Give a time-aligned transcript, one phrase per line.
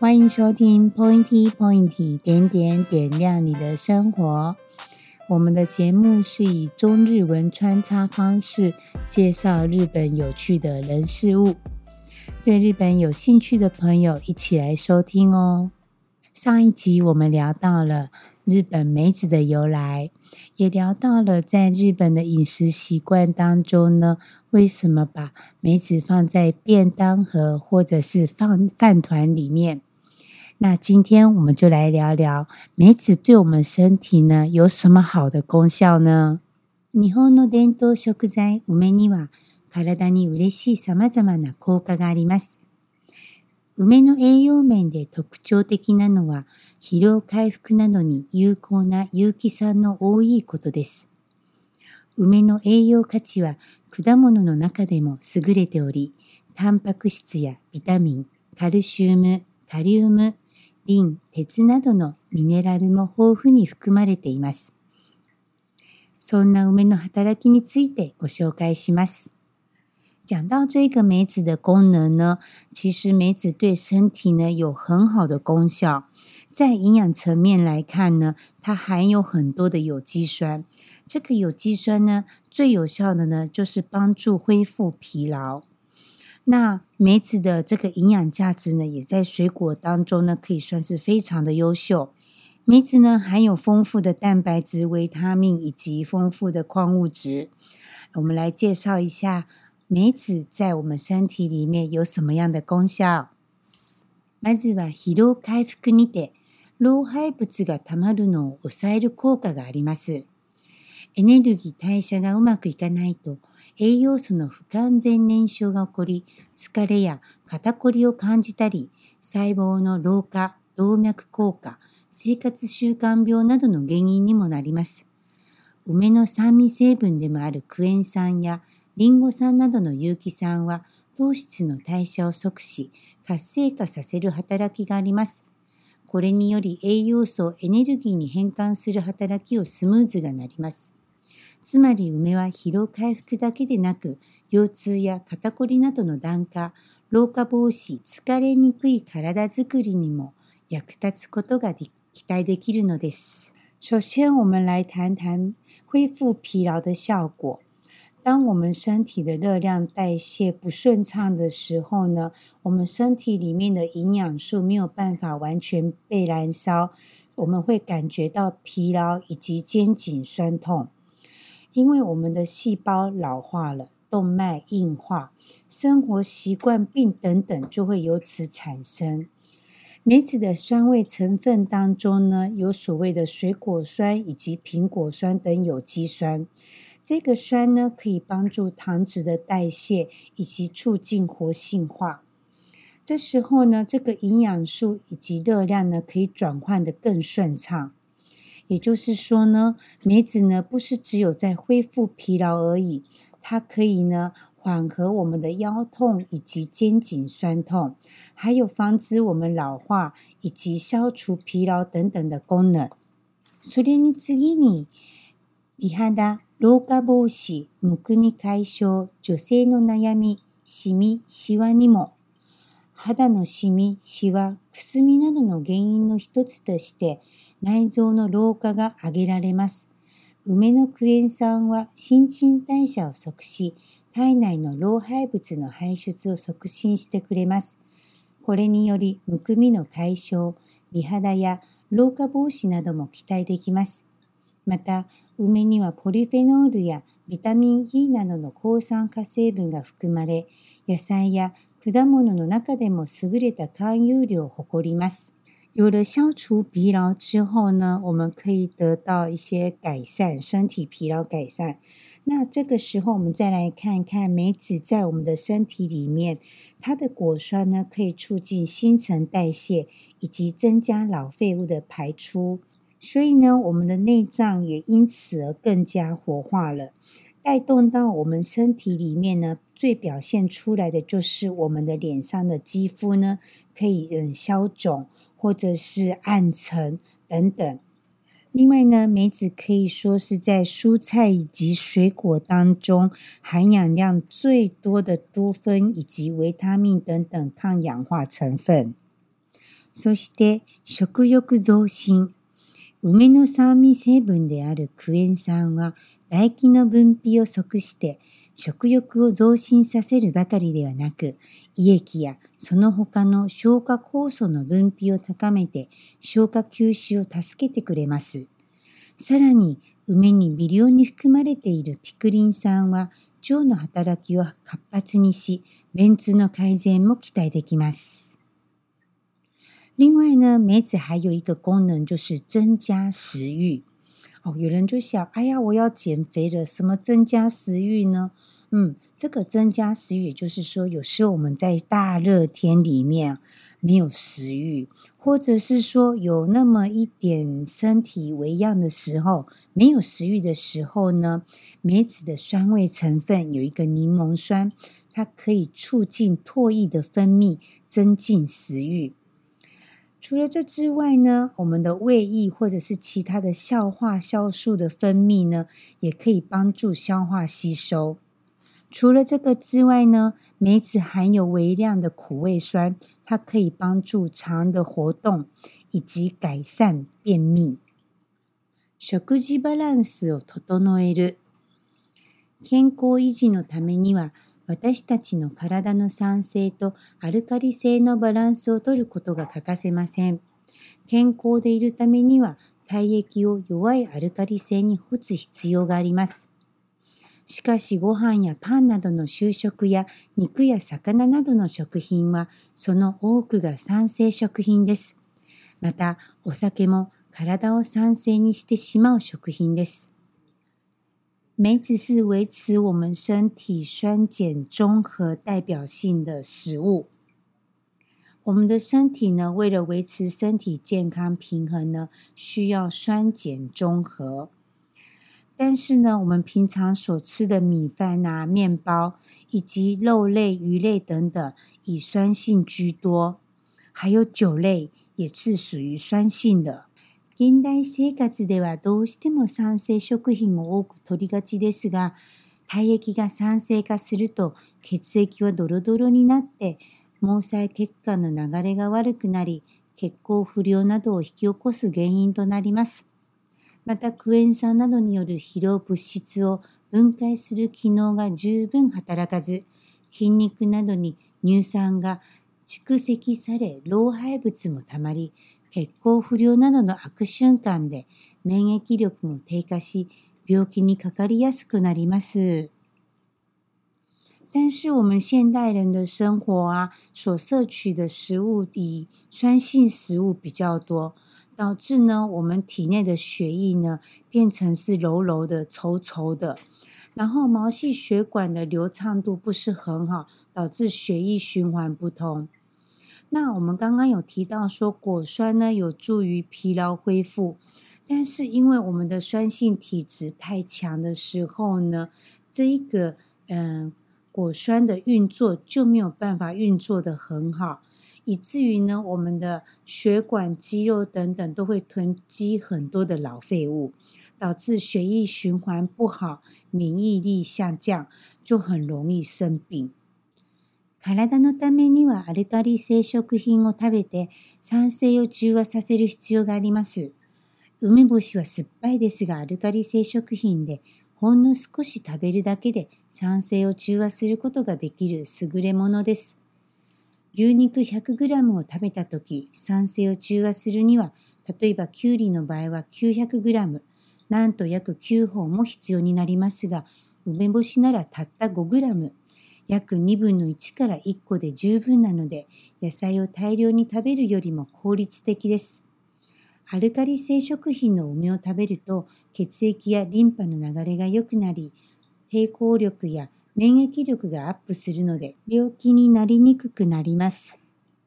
[0.00, 4.56] 欢迎收听 Pointy Pointy 点点点亮你的生活。
[5.28, 8.74] 我们的节目是以中日文穿插方式
[9.08, 11.54] 介绍日本有趣的人事物，
[12.44, 15.70] 对日本有兴趣的朋友一起来收听哦。
[16.32, 18.08] 上一集我们聊到了。
[18.44, 20.10] 日本梅子的由来，
[20.56, 24.18] 也聊到了在日本的饮食习惯当中呢，
[24.50, 29.80] 为什么把梅子放在便当盒或者是放饭团里面？
[30.58, 36.40] 那今天我们就来聊聊梅子对我们身体呢有什么好的功效呢？
[36.92, 39.30] 日本の伝統食材梅には、
[39.70, 42.63] 体に嬉しいさまざまな効果があります。
[43.76, 46.46] 梅の栄養面で特徴的なのは
[46.80, 51.08] 疲労回復などに有効な有機酸の多いことです。
[52.16, 53.56] 梅の栄養価値は
[53.90, 56.14] 果物の中でも優れており、
[56.54, 60.36] タンパク質やビタミン、カルシウム、カリウム、
[60.86, 64.72] リン、鉄などのミネラルも豊富に含まれています。
[66.20, 69.33] そんな梅の働きについてご紹介します。
[70.26, 72.38] 讲到这个梅子的功能呢，
[72.72, 76.06] 其实梅子对身体呢有很好的功效。
[76.50, 80.64] 在营养层面来看呢，它含有很多的有机酸。
[81.06, 85.60] 这个有机酸呢，最有效的呢就是帮助恢复疲劳。
[86.44, 92.14] 那梅子的这个营养价值呢，也在水果当中呢可以算是非常的优秀。
[92.64, 97.50] 梅子呢含有丰富的蛋白质、维他命以及丰富的矿物质。
[98.14, 99.46] 我们来介绍一下。
[99.96, 103.28] 梅子在我们身体里面有什么样的功效？
[104.42, 106.32] まずは疲労回復にて、
[106.80, 110.26] 老廃物がたまるのを抑える効果があります。
[111.14, 113.38] エネルギー代謝がうまくいかないと、
[113.78, 116.24] 栄養素の不完全燃焼が起こり、
[116.56, 121.78] 疲れや肩こりを感じたり、細胞の老化、動脈硬化、
[122.10, 125.06] 生活習慣病などの原因にもなります。
[125.86, 128.60] 梅の酸味成分でもあるクエン酸や
[128.96, 130.84] リンゴ酸などの有機酸は
[131.18, 132.92] 糖質の代謝を促し、
[133.26, 135.44] 活性化させる働きがあります。
[136.06, 140.94] これにより栄養素をエネルギーに変換する働きをスムーズがなります。
[141.64, 144.16] つまり梅は疲労回復だけでなく、
[144.52, 146.72] 腰痛や肩こりなどの段下、
[147.10, 150.34] 老化防止、疲れにくい体づくりにも
[150.68, 151.90] 役立つことが期
[152.28, 153.52] 待できるのです。
[153.86, 155.54] 首先，我们来谈谈
[155.86, 157.63] 恢复疲労的效果。
[158.24, 166.92] 当我们身体的热量代谢不顺畅的时候呢，我们身体里面的营养素没有办法完全被燃烧，
[167.34, 170.88] 我们会感觉到疲劳以及肩颈酸痛，
[171.74, 175.34] 因为我们的细胞老化了，动脉硬化、
[175.68, 179.26] 生活习惯病等等就会由此产生。
[180.02, 186.46] 梅子的酸味成分当中呢，有所谓的水果酸以及苹果酸等有机酸。
[187.04, 192.22] 这个酸呢，可以帮助糖脂的代谢以及促进活性化。
[193.04, 197.92] 这时候呢，这个营养素以及热量呢，可以转换的更顺畅。
[198.68, 203.04] 也就是说呢，梅子呢，不是只有在恢复疲劳而已，
[203.42, 207.96] 它可以呢，缓和我们的腰痛以及肩颈酸痛，
[208.32, 212.88] 还有防止我们老化以及消除疲劳等等的功能。
[213.60, 214.86] 所以你注意你，
[215.76, 216.14] 你看
[216.64, 222.14] 老化防止、むくみ解消、女性の悩み、シミ、シワにも、
[222.94, 227.20] 肌のシミ、シワ、くすみなどの原因の一つとして
[227.60, 229.90] 内臓の老化が挙げられます。
[230.46, 233.74] 梅のクエン酸は新陳代謝を促し、
[234.14, 237.76] 体内の老廃物の排出を促進してくれます。
[238.42, 240.54] これにより、むくみの解消、
[240.92, 241.60] 美肌や
[241.90, 244.06] 老化防止なども期待できます。
[244.64, 245.06] また、
[245.36, 250.46] 梅にはポリフェノールやビタミン E などの抗酸化成分が含まれ、
[250.86, 251.52] 野菜や
[251.84, 255.34] 果物の中でも優れた含有量を誇ります。
[255.72, 261.78] 有了消除疲労之后呢，我们可以得到一些改善，身体疲劳改善。
[262.26, 266.38] 那这个时候，我们再来看看梅子在我们的身体里面，
[266.80, 269.88] 它的果酸呢可以促进新陈代谢
[270.20, 272.60] 以及增加老废物的排出。
[273.06, 276.90] 所以呢，我们的内脏也因此而更加活化了，
[277.42, 283.38] 带动到我们身体里面呢，最表现出来的就是我们的脸上的肌肤呢，
[283.78, 285.06] 可以消肿
[285.36, 286.98] 或者是暗沉
[287.28, 287.78] 等等。
[288.50, 293.10] 另外呢，梅子可以说是在蔬菜以及水果当中
[293.42, 298.94] 含氧量最多的多酚以及维他命等等抗氧化成分。
[299.94, 302.34] そして食欲増進。
[303.06, 305.94] 梅の酸味成分であるクエン酸は
[306.30, 308.18] 唾液の分泌を即して
[308.54, 311.36] 食欲を増進させるばかりではなく、
[311.76, 318.48] 胃液やその他の消化酵素の分泌を高めて消化吸収を助けてくれます。
[319.20, 319.78] さらに、
[320.08, 323.10] 梅に微量に含まれているピクリン酸は
[323.50, 325.62] 腸の働きを活発にし、
[325.94, 328.33] 便通の改善も期待できます。
[329.96, 333.84] 另外呢，梅子还有一个功能就是增加食欲。
[334.42, 338.32] 哦，有人就想，哎呀，我要减肥了，什么增加食欲呢？
[338.72, 343.38] 嗯，这个增加食欲，也就是说，有时候我们在大热天里面
[343.78, 351.44] 没有食欲，或者是说有那么一点身体微恙的时候没有食欲的时候呢，
[351.80, 354.72] 梅子的酸味成分有一个柠檬酸，
[355.12, 357.58] 它可以促进唾液的分泌，
[357.88, 359.12] 增进食欲。
[360.26, 365.66] 除了这之外呢，我们的胃液或者是其他的消化酵素的分泌呢，
[366.00, 368.16] 也可以帮助消化吸收。
[368.88, 375.44] 除了这个之外呢，梅子含有微量的苦味酸，它可以帮助肠的活动
[375.90, 377.76] 以及改善便秘。
[378.98, 381.34] 食事バランスを整える。
[382.62, 384.32] 健康維持のためには。
[384.66, 390.40] 私たちの体の酸性とアルカリ性のバランスをとることが欠かせません。
[391.06, 392.56] 健康でいるためには
[392.88, 396.48] 体液を弱いアルカリ性に干つ必要があります。
[397.44, 400.06] しかしご飯やパンなどの就職や
[400.38, 405.18] 肉や魚などの食品はその多くが酸性食品です。
[405.82, 410.13] またお酒も体を酸性にしてしまう食品です。
[411.56, 417.06] 梅子是维持我们身体酸碱中和代表性的食物。
[418.42, 424.50] 我们的身体呢，为了维持身体健康平衡呢，需要酸碱中和。
[425.56, 429.14] 但是呢，我们平常所吃的米饭啊、面包
[429.52, 431.52] 以及肉类、鱼类等等，
[431.84, 433.38] 以酸性居多。
[433.92, 436.86] 还有酒类也是属于酸性的。
[437.36, 442.14] 現代生活ではどうしても酸性食品を多く取りがちですが、
[442.68, 446.78] 体液が酸性化すると血液はドロドロになって
[447.20, 449.64] 毛細血管の流れが悪くなり
[449.96, 453.04] 血行不良などを引き起こす原因となります。
[453.84, 459.64] またクエン酸などによる疲労物質を分解する機能が十分働かず
[460.08, 462.20] 筋肉などに乳酸が
[462.68, 465.32] 蓄積され老廃物もたまり
[465.74, 468.06] 血行不良などの悪循環で
[468.44, 470.08] 免疫力も低下し、
[470.46, 472.70] 病気にかかりやすくなります。
[474.52, 481.16] 但是我们现代人的生活啊，所摄取的食物以酸性食物比较多，
[481.56, 483.98] 导致呢我们体内的血液呢
[484.30, 486.56] 变成是柔柔的、稠稠的，
[487.14, 492.46] 然后毛细血管的流畅度不是很好，导致血液循环不通。
[493.34, 497.56] 那我们刚刚有提到说，果酸呢有助于疲劳恢复，
[498.06, 502.10] 但是因为我们的酸性体质太强的时候呢，
[502.52, 503.16] 这个
[503.48, 503.92] 嗯
[504.30, 507.82] 果酸的运作就没有办法运作的很好，
[508.22, 513.92] 以至于呢我们的血管、肌肉等等都会囤积很多的老废物，
[514.38, 518.06] 导致血液循环不好，免疫力下降，
[518.44, 519.90] 就很容易生病。
[521.04, 524.30] 体のためにはアルカリ性食品を食べて
[524.62, 527.12] 酸性を中和させる必要があります。
[527.82, 530.80] 梅干しは酸っぱいですがアルカリ性食品で
[531.16, 536.40] ほんの少し食べるだけで酸性を中和することができる優れものです。
[537.34, 541.12] 牛肉 100g を食べた時酸性を中和するには、
[541.60, 543.82] 例えばきゅうりの場合は 900g、
[544.30, 546.86] なんと約9本も必要になりますが、
[547.26, 549.12] 梅干しならたった 5g。
[549.66, 552.46] 約2分の1から1個で十分なので、
[552.82, 555.82] 野菜を大量に食べるよりも効率的です。
[556.70, 561.72] アルカリ性食品の梅を食べると血液やリンパの流れが良くなり、
[562.32, 567.58] 抵抗力や免疫力がアップするので病気になりにくくなります。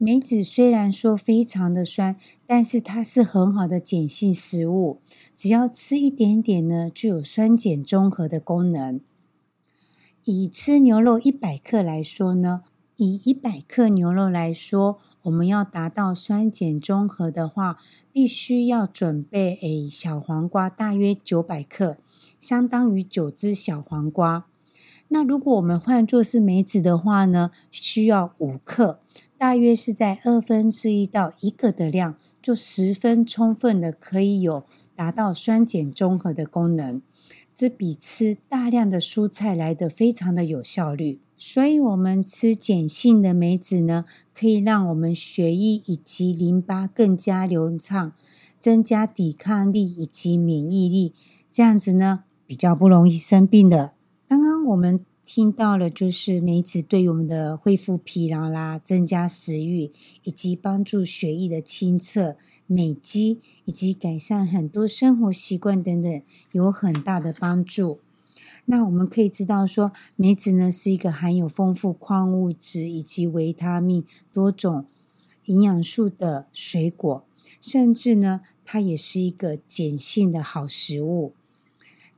[0.00, 4.98] 梅子虽然说非常的酸，但是它是很好的碱性食物，
[5.36, 9.00] 只要吃一点点呢，就有酸碱中和的功能。
[10.26, 12.62] 以吃牛肉一百克来说呢，
[12.96, 17.78] 以一百克牛肉来说，我们要达到酸碱中和的话，
[18.10, 21.98] 必须要准备诶小黄瓜大约九百克，
[22.40, 24.46] 相当于九只小黄瓜。
[25.08, 29.00] 那如果我们换作是梅子的话呢，需要五克，
[29.36, 34.64] 大约是在二分之一到一个的量，就十分充分的可以有
[34.96, 37.02] 达到酸碱中和的功能。
[37.56, 48.12] 这比吃大量的蔬菜来得非常的有效率，所以我们吃碱性的梅子呢，可以让我们血液以及淋巴更加流畅，
[48.60, 51.14] 增加抵抗力以及免疫力，
[51.52, 53.92] 这样子呢比较不容易生病的。
[54.28, 55.04] 刚刚我们。
[55.26, 59.90] 听到了，就是梅子对于我们的恢复疲劳啦、增加食欲，
[60.24, 68.00] 以及帮助血液的清澈、美肌，以及改善很多生活习惯等等，有很大的帮助。
[68.66, 74.84] 那我们可以知道说，梅子呢是一个含有丰富矿物质以及维他命多种
[75.46, 77.24] 营养素的水果，
[77.60, 81.32] 甚至呢它也是一个碱性的好食物。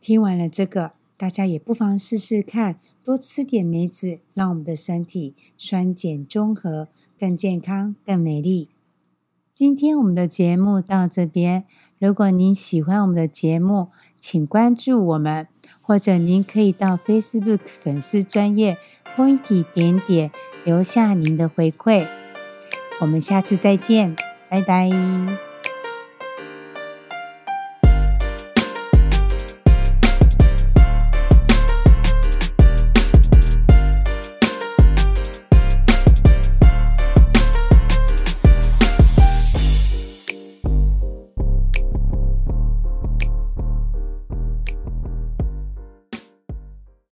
[0.00, 0.95] 听完了这个。
[1.16, 8.68] 大家也不妨试试看，多吃点梅子，让我们的身体酸碱中和，更健康、更美丽。
[9.54, 11.64] 今天我们的节目到这边，
[11.98, 13.88] 如果您喜欢我们的节目，
[14.20, 15.48] 请关注我们，
[15.80, 18.76] 或者您可以到 Facebook 粉丝专业
[19.16, 20.30] Point 点点
[20.66, 22.06] 留下您的回馈。
[23.00, 24.14] 我们下次再见，
[24.50, 25.45] 拜拜。